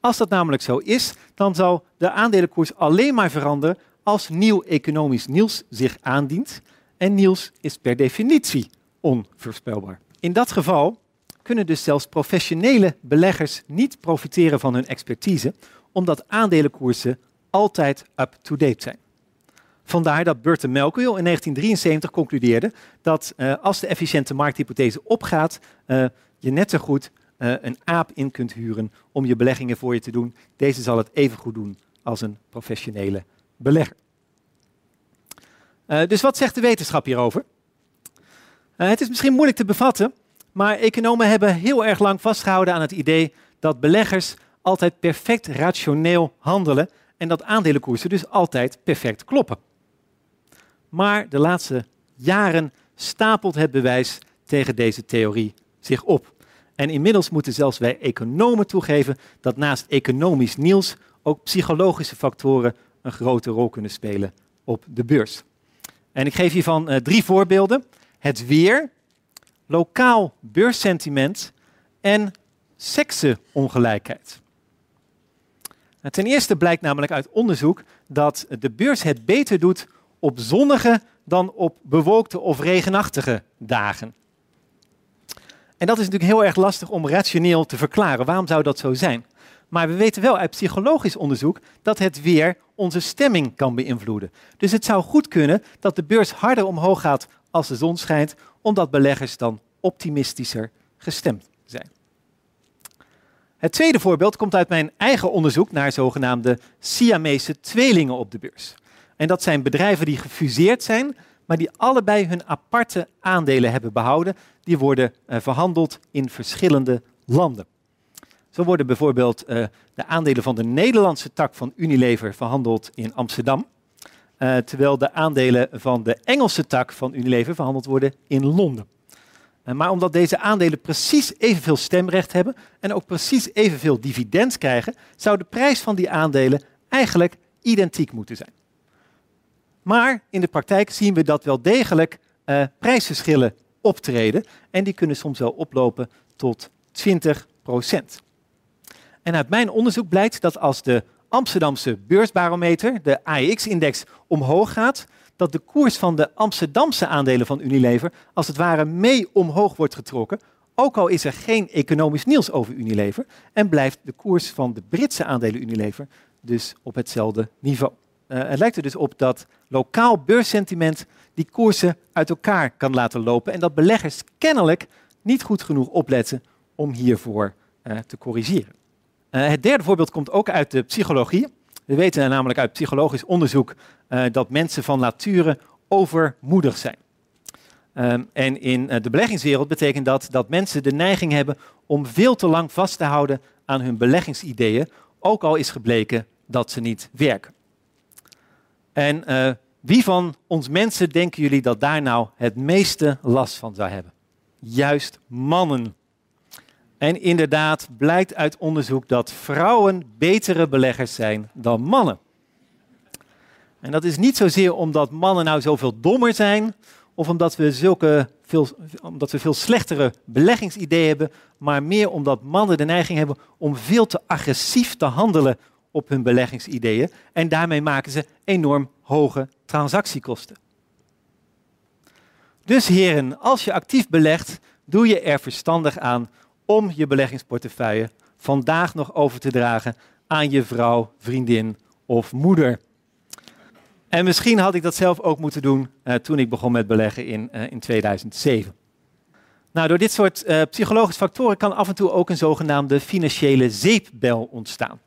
Als 0.00 0.16
dat 0.16 0.28
namelijk 0.28 0.62
zo 0.62 0.78
is, 0.78 1.14
dan 1.34 1.54
zal 1.54 1.84
de 1.96 2.10
aandelenkoers 2.10 2.74
alleen 2.74 3.14
maar 3.14 3.30
veranderen 3.30 3.78
als 4.02 4.28
nieuw 4.28 4.62
economisch 4.62 5.26
nieuws 5.26 5.62
zich 5.70 5.96
aandient. 6.00 6.62
En 6.96 7.14
nieuws 7.14 7.52
is 7.60 7.76
per 7.76 7.96
definitie 7.96 8.70
onvoorspelbaar. 9.00 10.00
In 10.20 10.32
dat 10.32 10.52
geval 10.52 11.00
kunnen 11.42 11.66
dus 11.66 11.82
zelfs 11.82 12.06
professionele 12.06 12.96
beleggers 13.00 13.62
niet 13.66 14.00
profiteren 14.00 14.60
van 14.60 14.74
hun 14.74 14.86
expertise, 14.86 15.54
omdat 15.92 16.28
aandelenkoersen 16.28 17.18
altijd 17.50 18.04
up-to-date 18.16 18.82
zijn. 18.82 18.98
Vandaar 19.84 20.24
dat 20.24 20.42
Burton 20.42 20.72
Malkiel 20.72 21.16
in 21.16 21.24
1973 21.24 22.10
concludeerde 22.10 22.72
dat 23.02 23.32
uh, 23.36 23.54
als 23.62 23.80
de 23.80 23.86
efficiënte 23.86 24.34
markthypothese 24.34 25.04
opgaat, 25.04 25.60
uh, 25.86 26.04
je 26.38 26.50
net 26.50 26.70
zo 26.70 26.78
goed 26.78 27.10
uh, 27.38 27.54
een 27.60 27.78
aap 27.84 28.10
in 28.14 28.30
kunt 28.30 28.52
huren 28.52 28.92
om 29.12 29.24
je 29.24 29.36
beleggingen 29.36 29.76
voor 29.76 29.94
je 29.94 30.00
te 30.00 30.10
doen. 30.10 30.34
Deze 30.56 30.82
zal 30.82 30.96
het 30.96 31.10
even 31.12 31.38
goed 31.38 31.54
doen 31.54 31.78
als 32.02 32.20
een 32.20 32.38
professionele 32.50 33.24
belegger. 33.56 33.96
dus 35.86 36.20
wat 36.20 36.36
zegt 36.36 36.54
de 36.54 36.60
wetenschap 36.60 37.04
hierover? 37.04 37.44
het 38.76 39.00
is 39.00 39.08
misschien 39.08 39.32
moeilijk 39.32 39.56
te 39.56 39.64
bevatten, 39.64 40.12
maar 40.52 40.78
economen 40.78 41.28
hebben 41.28 41.54
heel 41.54 41.84
erg 41.84 41.98
lang 41.98 42.20
vastgehouden 42.20 42.74
aan 42.74 42.80
het 42.80 42.92
idee 42.92 43.32
dat 43.58 43.80
beleggers 43.80 44.34
altijd 44.62 45.00
perfect 45.00 45.46
rationeel 45.46 46.34
handelen 46.38 46.88
en 47.16 47.28
dat 47.28 47.42
aandelenkoersen 47.42 48.08
dus 48.08 48.28
altijd 48.28 48.78
perfect 48.84 49.24
kloppen. 49.24 49.56
Maar 50.94 51.28
de 51.28 51.38
laatste 51.38 51.84
jaren 52.14 52.72
stapelt 52.94 53.54
het 53.54 53.70
bewijs 53.70 54.18
tegen 54.44 54.76
deze 54.76 55.04
theorie 55.04 55.54
zich 55.80 56.02
op. 56.02 56.32
En 56.74 56.90
inmiddels 56.90 57.30
moeten 57.30 57.52
zelfs 57.52 57.78
wij 57.78 57.98
economen 57.98 58.66
toegeven 58.66 59.16
dat 59.40 59.56
naast 59.56 59.86
economisch 59.88 60.56
nieuws 60.56 60.96
ook 61.22 61.42
psychologische 61.42 62.16
factoren 62.16 62.74
een 63.02 63.12
grote 63.12 63.50
rol 63.50 63.68
kunnen 63.68 63.90
spelen 63.90 64.34
op 64.64 64.84
de 64.88 65.04
beurs. 65.04 65.42
En 66.12 66.26
ik 66.26 66.34
geef 66.34 66.52
hiervan 66.52 66.90
uh, 66.90 66.96
drie 66.96 67.24
voorbeelden. 67.24 67.84
Het 68.18 68.46
weer, 68.46 68.90
lokaal 69.66 70.34
beurssentiment 70.40 71.52
en 72.00 72.30
seksenongelijkheid. 72.76 74.40
Nou, 76.00 76.10
ten 76.10 76.26
eerste 76.26 76.56
blijkt 76.56 76.82
namelijk 76.82 77.12
uit 77.12 77.28
onderzoek 77.30 77.82
dat 78.06 78.46
de 78.58 78.70
beurs 78.70 79.02
het 79.02 79.24
beter 79.24 79.58
doet 79.58 79.86
op 80.24 80.38
zonnige 80.38 81.00
dan 81.24 81.52
op 81.52 81.76
bewolkte 81.82 82.40
of 82.40 82.60
regenachtige 82.60 83.42
dagen. 83.58 84.14
En 85.76 85.86
dat 85.86 85.98
is 85.98 86.04
natuurlijk 86.04 86.30
heel 86.30 86.44
erg 86.44 86.56
lastig 86.56 86.90
om 86.90 87.08
rationeel 87.08 87.64
te 87.64 87.76
verklaren. 87.76 88.26
Waarom 88.26 88.46
zou 88.46 88.62
dat 88.62 88.78
zo 88.78 88.94
zijn? 88.94 89.26
Maar 89.68 89.88
we 89.88 89.94
weten 89.94 90.22
wel 90.22 90.38
uit 90.38 90.50
psychologisch 90.50 91.16
onderzoek 91.16 91.60
dat 91.82 91.98
het 91.98 92.22
weer 92.22 92.56
onze 92.74 93.00
stemming 93.00 93.56
kan 93.56 93.74
beïnvloeden. 93.74 94.32
Dus 94.56 94.72
het 94.72 94.84
zou 94.84 95.02
goed 95.02 95.28
kunnen 95.28 95.62
dat 95.80 95.96
de 95.96 96.04
beurs 96.04 96.32
harder 96.32 96.64
omhoog 96.64 97.00
gaat 97.00 97.26
als 97.50 97.68
de 97.68 97.76
zon 97.76 97.96
schijnt, 97.96 98.34
omdat 98.60 98.90
beleggers 98.90 99.36
dan 99.36 99.60
optimistischer 99.80 100.70
gestemd 100.96 101.48
zijn. 101.64 101.90
Het 103.56 103.72
tweede 103.72 104.00
voorbeeld 104.00 104.36
komt 104.36 104.54
uit 104.54 104.68
mijn 104.68 104.90
eigen 104.96 105.32
onderzoek 105.32 105.72
naar 105.72 105.92
zogenaamde 105.92 106.58
Siamese 106.78 107.60
tweelingen 107.60 108.14
op 108.14 108.30
de 108.30 108.38
beurs. 108.38 108.74
En 109.16 109.26
dat 109.26 109.42
zijn 109.42 109.62
bedrijven 109.62 110.06
die 110.06 110.16
gefuseerd 110.16 110.82
zijn, 110.82 111.16
maar 111.46 111.56
die 111.56 111.70
allebei 111.76 112.26
hun 112.26 112.46
aparte 112.46 113.08
aandelen 113.20 113.72
hebben 113.72 113.92
behouden. 113.92 114.34
Die 114.62 114.78
worden 114.78 115.12
uh, 115.28 115.36
verhandeld 115.40 115.98
in 116.10 116.28
verschillende 116.28 117.02
landen. 117.24 117.66
Zo 118.50 118.64
worden 118.64 118.86
bijvoorbeeld 118.86 119.44
uh, 119.48 119.64
de 119.94 120.06
aandelen 120.06 120.42
van 120.42 120.54
de 120.54 120.64
Nederlandse 120.64 121.32
tak 121.32 121.54
van 121.54 121.72
Unilever 121.76 122.34
verhandeld 122.34 122.90
in 122.94 123.14
Amsterdam. 123.14 123.66
Uh, 124.38 124.56
terwijl 124.56 124.98
de 124.98 125.12
aandelen 125.12 125.68
van 125.72 126.02
de 126.02 126.16
Engelse 126.24 126.66
tak 126.66 126.92
van 126.92 127.14
Unilever 127.14 127.54
verhandeld 127.54 127.84
worden 127.84 128.14
in 128.26 128.46
Londen. 128.46 128.86
Maar 129.64 129.90
omdat 129.90 130.12
deze 130.12 130.38
aandelen 130.38 130.80
precies 130.80 131.38
evenveel 131.38 131.76
stemrecht 131.76 132.32
hebben 132.32 132.54
en 132.80 132.94
ook 132.94 133.06
precies 133.06 133.54
evenveel 133.54 134.00
dividend 134.00 134.58
krijgen, 134.58 134.94
zou 135.16 135.36
de 135.36 135.44
prijs 135.44 135.80
van 135.80 135.94
die 135.94 136.10
aandelen 136.10 136.62
eigenlijk 136.88 137.36
identiek 137.62 138.12
moeten 138.12 138.36
zijn. 138.36 138.63
Maar 139.84 140.22
in 140.30 140.40
de 140.40 140.46
praktijk 140.46 140.90
zien 140.90 141.14
we 141.14 141.22
dat 141.22 141.44
wel 141.44 141.62
degelijk 141.62 142.18
uh, 142.46 142.62
prijsverschillen 142.78 143.54
optreden. 143.80 144.44
En 144.70 144.84
die 144.84 144.92
kunnen 144.92 145.16
soms 145.16 145.38
wel 145.38 145.50
oplopen 145.50 146.10
tot 146.36 146.70
20% 147.08 147.14
En 149.22 149.34
uit 149.34 149.48
mijn 149.48 149.70
onderzoek 149.70 150.08
blijkt 150.08 150.40
dat 150.40 150.58
als 150.58 150.82
de 150.82 151.04
Amsterdamse 151.28 151.96
beursbarometer, 151.96 153.02
de 153.02 153.24
AEX-index, 153.24 154.04
omhoog 154.26 154.72
gaat, 154.72 155.06
dat 155.36 155.52
de 155.52 155.58
koers 155.58 155.96
van 155.96 156.16
de 156.16 156.34
Amsterdamse 156.34 157.06
aandelen 157.06 157.46
van 157.46 157.60
Unilever 157.60 158.12
als 158.32 158.46
het 158.46 158.56
ware 158.56 158.84
mee 158.84 159.28
omhoog 159.32 159.76
wordt 159.76 159.94
getrokken, 159.94 160.38
ook 160.74 160.96
al 160.96 161.08
is 161.08 161.24
er 161.24 161.32
geen 161.32 161.68
economisch 161.70 162.24
nieuws 162.24 162.50
over 162.50 162.74
Unilever 162.74 163.26
en 163.52 163.68
blijft 163.68 163.98
de 164.02 164.12
koers 164.12 164.50
van 164.50 164.72
de 164.72 164.82
Britse 164.88 165.24
aandelen 165.24 165.62
Unilever 165.62 166.08
dus 166.40 166.74
op 166.82 166.94
hetzelfde 166.94 167.48
niveau. 167.58 167.92
Uh, 168.28 168.48
het 168.48 168.58
lijkt 168.58 168.76
er 168.76 168.82
dus 168.82 168.96
op 168.96 169.18
dat 169.18 169.46
lokaal 169.68 170.18
beurssentiment 170.18 171.06
die 171.34 171.48
koersen 171.50 171.96
uit 172.12 172.30
elkaar 172.30 172.70
kan 172.70 172.94
laten 172.94 173.22
lopen 173.22 173.52
en 173.52 173.60
dat 173.60 173.74
beleggers 173.74 174.22
kennelijk 174.38 174.86
niet 175.22 175.42
goed 175.42 175.62
genoeg 175.62 175.88
opletten 175.88 176.42
om 176.74 176.92
hiervoor 176.92 177.54
uh, 177.82 177.98
te 177.98 178.18
corrigeren. 178.18 178.72
Uh, 179.30 179.46
het 179.46 179.62
derde 179.62 179.84
voorbeeld 179.84 180.10
komt 180.10 180.30
ook 180.30 180.50
uit 180.50 180.70
de 180.70 180.82
psychologie. 180.82 181.46
We 181.84 181.94
weten 181.94 182.30
namelijk 182.30 182.58
uit 182.58 182.72
psychologisch 182.72 183.24
onderzoek 183.24 183.74
dat 184.32 184.50
mensen 184.50 184.82
van 184.82 185.00
nature 185.00 185.58
overmoedig 185.88 186.76
zijn. 186.76 186.96
Um, 187.94 188.28
en 188.32 188.60
in 188.60 188.86
de 188.86 189.10
beleggingswereld 189.10 189.68
betekent 189.68 190.04
dat 190.04 190.28
dat 190.30 190.48
mensen 190.48 190.82
de 190.82 190.92
neiging 190.92 191.32
hebben 191.32 191.58
om 191.86 192.06
veel 192.06 192.34
te 192.34 192.46
lang 192.46 192.72
vast 192.72 192.98
te 192.98 193.04
houden 193.04 193.40
aan 193.64 193.80
hun 193.80 193.96
beleggingsideeën, 193.96 194.88
ook 195.20 195.44
al 195.44 195.54
is 195.54 195.70
gebleken 195.70 196.26
dat 196.46 196.70
ze 196.70 196.80
niet 196.80 197.08
werken. 197.12 197.53
En 198.94 199.22
uh, 199.28 199.50
wie 199.80 200.04
van 200.04 200.34
ons 200.46 200.68
mensen 200.68 201.08
denken 201.08 201.42
jullie 201.42 201.62
dat 201.62 201.80
daar 201.80 202.02
nou 202.02 202.28
het 202.34 202.56
meeste 202.56 203.18
last 203.22 203.56
van 203.56 203.74
zou 203.74 203.90
hebben? 203.90 204.12
Juist 204.58 205.20
mannen. 205.26 205.94
En 206.98 207.20
inderdaad 207.20 207.88
blijkt 207.96 208.34
uit 208.34 208.56
onderzoek 208.56 209.08
dat 209.08 209.32
vrouwen 209.32 210.02
betere 210.18 210.68
beleggers 210.68 211.14
zijn 211.14 211.50
dan 211.52 211.82
mannen. 211.82 212.18
En 213.80 213.90
dat 213.90 214.04
is 214.04 214.16
niet 214.16 214.36
zozeer 214.36 214.74
omdat 214.74 215.10
mannen 215.10 215.44
nou 215.44 215.60
zoveel 215.60 216.00
dommer 216.00 216.34
zijn, 216.34 216.74
of 217.14 217.28
omdat 217.28 217.56
we, 217.56 217.72
zulke 217.72 218.28
veel, 218.42 218.68
omdat 219.02 219.30
we 219.30 219.38
veel 219.38 219.54
slechtere 219.54 220.12
beleggingsideeën 220.24 221.08
hebben, 221.08 221.30
maar 221.58 221.82
meer 221.82 222.10
omdat 222.10 222.42
mannen 222.42 222.76
de 222.76 222.84
neiging 222.84 223.18
hebben 223.18 223.36
om 223.58 223.76
veel 223.76 224.06
te 224.06 224.20
agressief 224.26 224.96
te 224.96 225.04
handelen 225.04 225.58
op 225.94 226.08
hun 226.08 226.22
beleggingsideeën. 226.22 227.10
En 227.32 227.48
daarmee 227.48 227.82
maken 227.82 228.12
ze 228.12 228.26
enorm 228.44 228.90
hoge 229.00 229.48
transactiekosten. 229.64 230.56
Dus 232.64 232.86
heren, 232.86 233.40
als 233.40 233.64
je 233.64 233.72
actief 233.72 234.08
belegt, 234.08 234.58
doe 234.84 235.06
je 235.06 235.20
er 235.20 235.40
verstandig 235.40 235.98
aan 235.98 236.30
om 236.64 236.92
je 236.94 237.06
beleggingsportefeuille 237.06 238.10
vandaag 238.36 238.94
nog 238.94 239.14
over 239.14 239.40
te 239.40 239.50
dragen 239.50 239.94
aan 240.26 240.50
je 240.50 240.62
vrouw, 240.62 241.12
vriendin 241.18 241.76
of 242.06 242.32
moeder. 242.32 242.80
En 244.08 244.24
misschien 244.24 244.58
had 244.58 244.74
ik 244.74 244.82
dat 244.82 244.94
zelf 244.94 245.20
ook 245.20 245.38
moeten 245.38 245.62
doen 245.62 245.88
uh, 246.04 246.14
toen 246.14 246.38
ik 246.38 246.48
begon 246.48 246.72
met 246.72 246.86
beleggen 246.86 247.26
in, 247.26 247.48
uh, 247.54 247.70
in 247.70 247.80
2007. 247.80 248.74
Nou, 249.72 249.88
door 249.88 249.98
dit 249.98 250.12
soort 250.12 250.44
uh, 250.46 250.62
psychologische 250.70 251.20
factoren 251.20 251.56
kan 251.56 251.76
af 251.76 251.88
en 251.88 251.94
toe 251.94 252.10
ook 252.10 252.30
een 252.30 252.36
zogenaamde 252.36 253.00
financiële 253.00 253.70
zeepbel 253.70 254.48
ontstaan. 254.50 255.00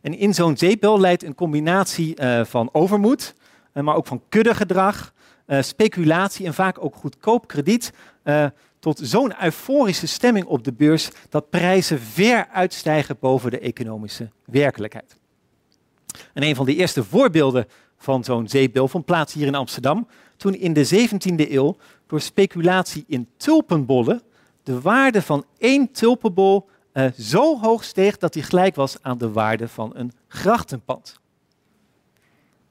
En 0.00 0.18
in 0.18 0.34
zo'n 0.34 0.56
zeepbel 0.56 1.00
leidt 1.00 1.22
een 1.22 1.34
combinatie 1.34 2.16
van 2.44 2.68
overmoed, 2.72 3.34
maar 3.72 3.96
ook 3.96 4.06
van 4.06 4.22
kuddegedrag, 4.28 5.12
speculatie 5.60 6.46
en 6.46 6.54
vaak 6.54 6.84
ook 6.84 6.94
goedkoop 6.94 7.46
krediet 7.46 7.92
tot 8.78 9.00
zo'n 9.02 9.44
euforische 9.44 10.06
stemming 10.06 10.46
op 10.46 10.64
de 10.64 10.72
beurs 10.72 11.10
dat 11.28 11.50
prijzen 11.50 12.00
ver 12.00 12.48
uitstijgen 12.52 13.16
boven 13.20 13.50
de 13.50 13.58
economische 13.58 14.28
werkelijkheid. 14.44 15.16
En 16.32 16.42
een 16.42 16.56
van 16.56 16.66
de 16.66 16.74
eerste 16.74 17.04
voorbeelden 17.04 17.66
van 17.96 18.24
zo'n 18.24 18.48
zeepbel 18.48 18.88
vond 18.88 19.04
plaats 19.04 19.32
hier 19.32 19.46
in 19.46 19.54
Amsterdam, 19.54 20.08
toen 20.36 20.54
in 20.54 20.72
de 20.72 21.08
17e 21.08 21.50
eeuw 21.50 21.76
door 22.06 22.20
speculatie 22.20 23.04
in 23.06 23.28
tulpenbollen 23.36 24.22
de 24.62 24.80
waarde 24.80 25.22
van 25.22 25.44
één 25.58 25.92
tulpenbol 25.92 26.68
uh, 26.92 27.06
zo 27.18 27.60
hoog 27.60 27.84
steeg 27.84 28.16
dat 28.16 28.32
die 28.32 28.42
gelijk 28.42 28.74
was 28.74 28.96
aan 29.02 29.18
de 29.18 29.32
waarde 29.32 29.68
van 29.68 29.90
een 29.94 30.12
grachtenpand. 30.28 31.20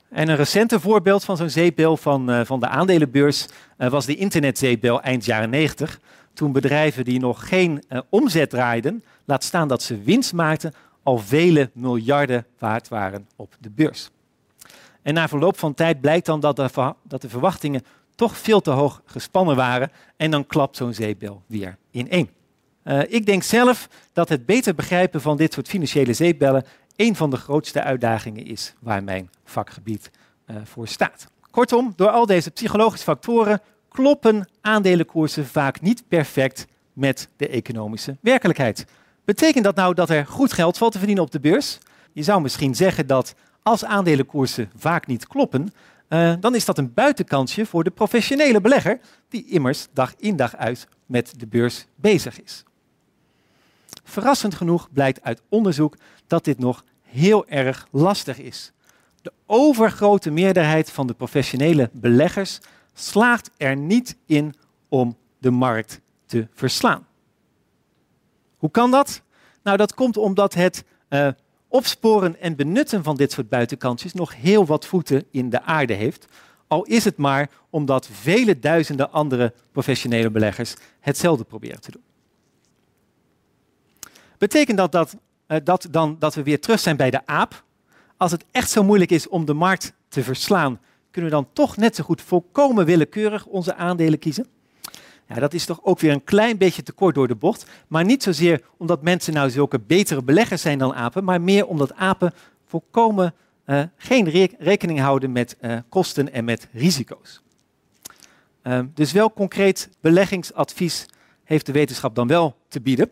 En 0.09 0.29
een 0.29 0.36
recente 0.36 0.79
voorbeeld 0.79 1.24
van 1.24 1.38
zo'n 1.38 1.50
zeepbel 1.50 1.97
van, 1.97 2.29
uh, 2.29 2.41
van 2.43 2.59
de 2.59 2.67
aandelenbeurs 2.67 3.47
uh, 3.77 3.89
was 3.89 4.05
de 4.05 4.15
internetzeepbel 4.15 5.01
eind 5.01 5.25
jaren 5.25 5.50
90. 5.50 6.00
Toen 6.33 6.51
bedrijven 6.51 7.03
die 7.03 7.19
nog 7.19 7.47
geen 7.47 7.83
omzet 8.09 8.50
draaiden, 8.50 9.03
laat 9.25 9.43
staan 9.43 9.67
dat 9.67 9.83
ze 9.83 10.01
winst 10.01 10.33
maakten, 10.33 10.74
al 11.03 11.17
vele 11.17 11.69
miljarden 11.74 12.45
waard 12.57 12.88
waren 12.88 13.27
op 13.36 13.55
de 13.59 13.69
beurs. 13.69 14.09
En 15.01 15.13
na 15.13 15.27
verloop 15.27 15.57
van 15.57 15.74
tijd 15.74 16.01
blijkt 16.01 16.25
dan 16.25 16.39
dat 16.39 16.55
de, 16.55 16.93
dat 17.03 17.21
de 17.21 17.29
verwachtingen 17.29 17.83
toch 18.15 18.38
veel 18.38 18.62
te 18.62 18.71
hoog 18.71 19.01
gespannen 19.05 19.55
waren 19.55 19.91
en 20.17 20.31
dan 20.31 20.47
klapt 20.47 20.77
zo'n 20.77 20.93
zeepbel 20.93 21.41
weer 21.45 21.77
ineen. 21.91 22.29
Ik 23.08 23.25
denk 23.25 23.44
zelf 23.44 23.89
dat 24.13 24.29
het 24.29 24.46
beter 24.46 24.75
begrijpen 24.75 25.22
van 25.22 25.38
dit 25.38 25.53
soort 25.53 25.67
financiële 25.67 26.13
zeepbellen 26.13 26.65
een 26.96 27.15
van 27.15 27.29
de 27.29 27.38
grootste 27.38 27.84
uitdagingen 27.84 28.46
is 28.46 28.74
waar 28.79 29.03
mijn 29.03 29.29
vakgebied 29.46 30.12
uh, 30.48 30.56
voor 30.63 30.88
staat. 30.88 31.27
Kortom, 31.51 31.94
door 31.96 32.10
al 32.10 32.25
deze 32.25 32.51
psychologische 32.51 33.06
factoren 33.06 33.62
kloppen 33.89 34.50
aandelenkoersen 34.62 35.46
vaak 35.46 35.82
niet 35.82 36.08
perfect 36.08 36.67
met 36.94 37.29
de 37.38 37.48
economische 37.48 38.17
werkelijkheid. 38.22 38.86
Betekent 39.25 39.63
dat 39.63 39.75
nou 39.75 39.94
dat 39.94 40.10
er 40.10 40.25
goed 40.25 40.53
geld 40.53 40.77
valt 40.77 40.91
te 40.91 40.98
verdienen 40.98 41.24
op 41.24 41.32
de 41.32 41.39
beurs? 41.39 41.77
Je 42.13 42.24
zou 42.24 42.41
misschien 42.41 42.75
zeggen 42.75 43.08
dat 43.08 43.36
als 43.63 43.86
aandelenkoersen 43.86 44.72
vaak 44.75 45.08
niet 45.08 45.27
kloppen, 45.27 45.74
uh, 46.10 46.34
dan 46.39 46.56
is 46.56 46.65
dat 46.65 46.77
een 46.77 46.94
buitenkansje 46.94 47.65
voor 47.65 47.84
de 47.84 47.89
professionele 47.89 48.62
belegger, 48.62 49.00
die 49.29 49.46
immers 49.46 49.88
dag 49.94 50.13
in 50.17 50.36
dag 50.36 50.56
uit 50.56 50.88
met 51.06 51.34
de 51.38 51.48
beurs 51.48 51.86
bezig 51.96 52.41
is. 52.41 52.63
Verrassend 54.03 54.55
genoeg 54.55 54.91
blijkt 54.91 55.23
uit 55.23 55.41
onderzoek 55.49 55.97
dat 56.27 56.43
dit 56.43 56.59
nog 56.59 56.83
heel 57.01 57.47
erg 57.47 57.87
lastig 57.91 58.39
is. 58.39 58.71
De 59.21 59.33
overgrote 59.45 60.31
meerderheid 60.31 60.91
van 60.91 61.07
de 61.07 61.13
professionele 61.13 61.89
beleggers 61.93 62.59
slaagt 62.93 63.49
er 63.57 63.75
niet 63.75 64.17
in 64.25 64.53
om 64.89 65.17
de 65.37 65.51
markt 65.51 66.01
te 66.25 66.47
verslaan. 66.53 67.07
Hoe 68.57 68.71
kan 68.71 68.91
dat? 68.91 69.21
Nou, 69.63 69.77
dat 69.77 69.93
komt 69.93 70.17
omdat 70.17 70.53
het 70.53 70.83
uh, 71.09 71.27
opsporen 71.67 72.41
en 72.41 72.55
benutten 72.55 73.03
van 73.03 73.15
dit 73.15 73.31
soort 73.31 73.49
buitenkantjes 73.49 74.13
nog 74.13 74.35
heel 74.35 74.65
wat 74.65 74.85
voeten 74.85 75.25
in 75.31 75.49
de 75.49 75.61
aarde 75.61 75.93
heeft. 75.93 76.25
Al 76.67 76.83
is 76.83 77.03
het 77.03 77.17
maar 77.17 77.49
omdat 77.69 78.09
vele 78.11 78.59
duizenden 78.59 79.11
andere 79.11 79.53
professionele 79.71 80.29
beleggers 80.29 80.75
hetzelfde 80.99 81.43
proberen 81.43 81.81
te 81.81 81.91
doen. 81.91 82.06
Betekent 84.38 84.77
dat 84.77 84.91
dat, 84.91 85.15
uh, 85.48 85.58
dat 85.63 85.88
dan 85.91 86.15
dat 86.20 86.36
we 86.36 86.44
weer 86.44 86.60
terug 86.60 86.79
zijn 86.79 86.98
bij 86.98 87.10
de 87.10 87.25
aap? 87.25 87.63
Als 88.17 88.32
het 88.32 88.46
echt 88.51 88.70
zo 88.70 88.84
moeilijk 88.84 89.12
is 89.12 89.27
om 89.27 89.46
de 89.46 89.53
markt 89.53 89.94
te 90.08 90.24
verslaan, 90.24 90.79
kunnen 91.12 91.32
we 91.32 91.38
dan 91.38 91.48
toch 91.53 91.77
net 91.77 91.96
zo 91.96 92.03
goed 92.03 92.22
volkomen 92.22 92.86
willekeurig 92.86 93.46
onze 93.46 93.75
aandelen 93.75 94.20
kiezen? 94.20 94.48
Ja, 95.27 95.36
dat 95.36 95.53
is 95.53 95.65
toch 95.65 95.79
ook 95.84 96.00
weer 96.00 96.12
een 96.12 96.24
klein 96.24 96.58
beetje 96.58 96.84
te 96.84 96.91
kort 96.91 97.15
door 97.15 97.27
de 97.27 97.36
bocht. 97.36 97.65
Maar 97.88 98.06
niet 98.06 98.24
zozeer 98.24 98.62
omdat 98.77 99.01
mensen 99.01 99.34
nou 99.34 99.50
zulke 99.50 99.79
betere 99.79 100.24
beleggers 100.24 100.62
zijn 100.62 100.77
dan 100.77 100.94
apen, 100.94 101.24
maar 101.24 101.41
meer 101.41 101.67
omdat 101.67 101.96
apen 101.96 102.34
volkomen 102.65 103.34
uh, 103.65 103.84
geen 103.98 104.29
re 104.29 104.50
rekening 104.60 105.00
houden 105.00 105.32
met 105.32 105.58
uh, 105.62 105.77
kosten 105.89 106.34
en 106.34 106.46
met 106.46 106.67
risico's. 106.72 107.41
Uh, 108.63 108.79
dus 108.94 109.12
wel 109.12 109.34
concreet 109.34 109.89
beleggingsadvies 110.01 111.06
heeft 111.44 111.65
de 111.65 111.72
wetenschap 111.72 112.15
dan 112.15 112.27
wel 112.27 112.58
te 112.67 112.82
bieden. 112.82 113.12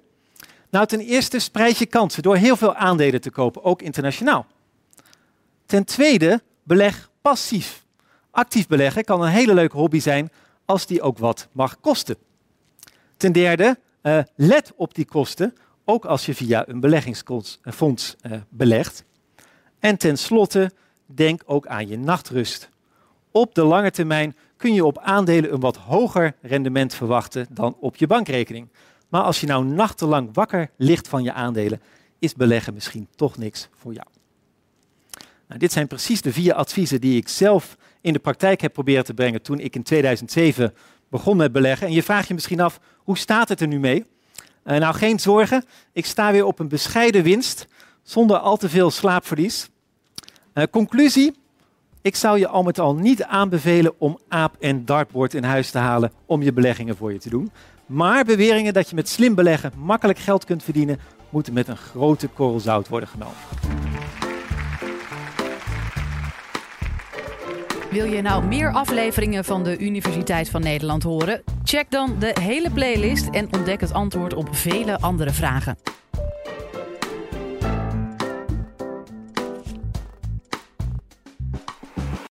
Nou, 0.76 0.88
ten 0.88 1.00
eerste 1.00 1.40
spreid 1.40 1.78
je 1.78 1.86
kansen 1.86 2.24
door 2.24 2.36
heel 2.36 2.56
veel 2.56 2.76
aandelen 2.76 3.22
te 3.22 3.32
kopen, 3.32 3.64
ook 3.64 3.82
internationaal. 3.82 4.46
Ten 5.66 5.84
tweede, 5.86 6.42
beleg 6.64 7.10
passief. 7.22 7.86
Actief 8.32 8.68
beleggen 8.68 9.04
kan 9.04 9.22
een 9.22 9.30
hele 9.30 9.54
leuke 9.54 9.78
hobby 9.78 10.00
zijn 10.00 10.30
als 10.66 10.86
die 10.86 11.02
ook 11.02 11.18
wat 11.18 11.48
mag 11.52 11.80
kosten. 11.80 12.18
Ten 13.18 13.32
derde, 13.32 13.80
uh, 14.02 14.20
let 14.36 14.74
op 14.76 14.94
die 14.94 15.06
kosten, 15.06 15.54
ook 15.86 16.06
als 16.06 16.26
je 16.26 16.36
via 16.36 16.68
een 16.68 16.80
beleggingsfonds 16.80 18.16
uh, 18.22 18.32
belegt. 18.50 19.04
En 19.80 19.98
tenslotte, 19.98 20.72
denk 21.06 21.42
ook 21.46 21.68
aan 21.68 21.88
je 21.88 21.98
nachtrust. 21.98 22.70
Op 23.32 23.56
de 23.56 23.64
lange 23.64 23.92
termijn 23.92 24.36
kun 24.58 24.74
je 24.74 24.86
op 24.86 25.00
aandelen 25.00 25.54
een 25.54 25.60
wat 25.60 25.78
hoger 25.78 26.36
rendement 26.42 26.94
verwachten 26.94 27.48
dan 27.50 27.76
op 27.80 27.96
je 27.96 28.08
bankrekening. 28.08 28.68
Maar 29.10 29.22
als 29.22 29.40
je 29.40 29.48
nou 29.48 29.66
nachtenlang 29.66 30.30
wakker 30.34 30.70
ligt 30.78 31.08
van 31.08 31.24
je 31.24 31.34
aandelen, 31.34 31.82
is 32.20 32.34
beleggen 32.34 32.74
misschien 32.74 33.08
toch 33.16 33.38
niks 33.38 33.70
voor 33.76 33.94
jou. 33.94 34.08
Nou, 35.48 35.60
dit 35.60 35.72
zijn 35.72 35.88
precies 35.88 36.22
de 36.22 36.34
vier 36.34 36.54
adviezen 36.54 37.02
die 37.02 37.18
ik 37.18 37.28
zelf 37.28 37.78
in 38.02 38.14
de 38.14 38.20
praktijk 38.20 38.62
heb 38.62 38.74
proberen 38.74 39.06
te 39.06 39.14
brengen 39.14 39.42
toen 39.42 39.60
ik 39.60 39.76
in 39.76 39.84
2007 39.84 40.74
begon 41.10 41.38
met 41.38 41.52
beleggen. 41.52 41.88
En 41.88 41.94
je 41.94 42.04
vraagt 42.04 42.28
je 42.28 42.34
misschien 42.34 42.60
af, 42.60 42.80
hoe 42.98 43.18
staat 43.18 43.50
het 43.50 43.62
er 43.62 43.68
nu 43.68 43.80
mee? 43.80 44.06
Uh, 44.66 44.78
nou, 44.78 44.96
geen 44.96 45.20
zorgen. 45.20 45.64
Ik 45.94 46.06
sta 46.06 46.32
weer 46.32 46.46
op 46.46 46.60
een 46.60 46.68
bescheiden 46.68 47.24
winst, 47.24 47.68
zonder 48.04 48.38
al 48.38 48.58
te 48.58 48.70
veel 48.70 48.92
slaapverlies. 48.92 49.70
Uh, 50.54 50.64
conclusie, 50.72 51.36
ik 52.02 52.16
zou 52.16 52.40
je 52.40 52.48
al 52.48 52.64
met 52.64 52.80
al 52.80 52.96
niet 52.96 53.24
aanbevelen 53.24 53.94
om 53.98 54.20
aap 54.28 54.56
en 54.60 54.86
dartboard 54.86 55.34
in 55.34 55.44
huis 55.44 55.72
te 55.72 55.78
halen 55.78 56.12
om 56.26 56.42
je 56.42 56.54
beleggingen 56.54 56.96
voor 56.96 57.14
je 57.14 57.20
te 57.20 57.30
doen. 57.30 57.52
Maar 57.86 58.26
beweringen 58.26 58.74
dat 58.74 58.90
je 58.90 58.96
met 58.96 59.10
slim 59.10 59.36
beleggen 59.36 59.72
makkelijk 59.78 60.20
geld 60.20 60.46
kunt 60.46 60.64
verdienen, 60.64 61.00
moeten 61.30 61.54
met 61.54 61.68
een 61.68 61.78
grote 61.78 62.28
korrel 62.28 62.60
zout 62.60 62.88
worden 62.88 63.10
genomen. 63.10 63.36
Wil 67.92 68.06
je 68.06 68.22
nou 68.22 68.46
meer 68.46 68.72
afleveringen 68.72 69.46
van 69.46 69.64
de 69.64 69.78
Universiteit 69.78 70.50
van 70.50 70.62
Nederland 70.62 71.04
horen? 71.04 71.44
Check 71.64 71.92
dan 71.92 72.16
de 72.20 72.36
hele 72.42 72.72
playlist 72.72 73.30
en 73.30 73.54
ontdek 73.54 73.82
het 73.82 73.94
antwoord 73.94 74.34
op 74.34 74.56
vele 74.56 75.00
andere 75.00 75.32
vragen. 75.32 75.78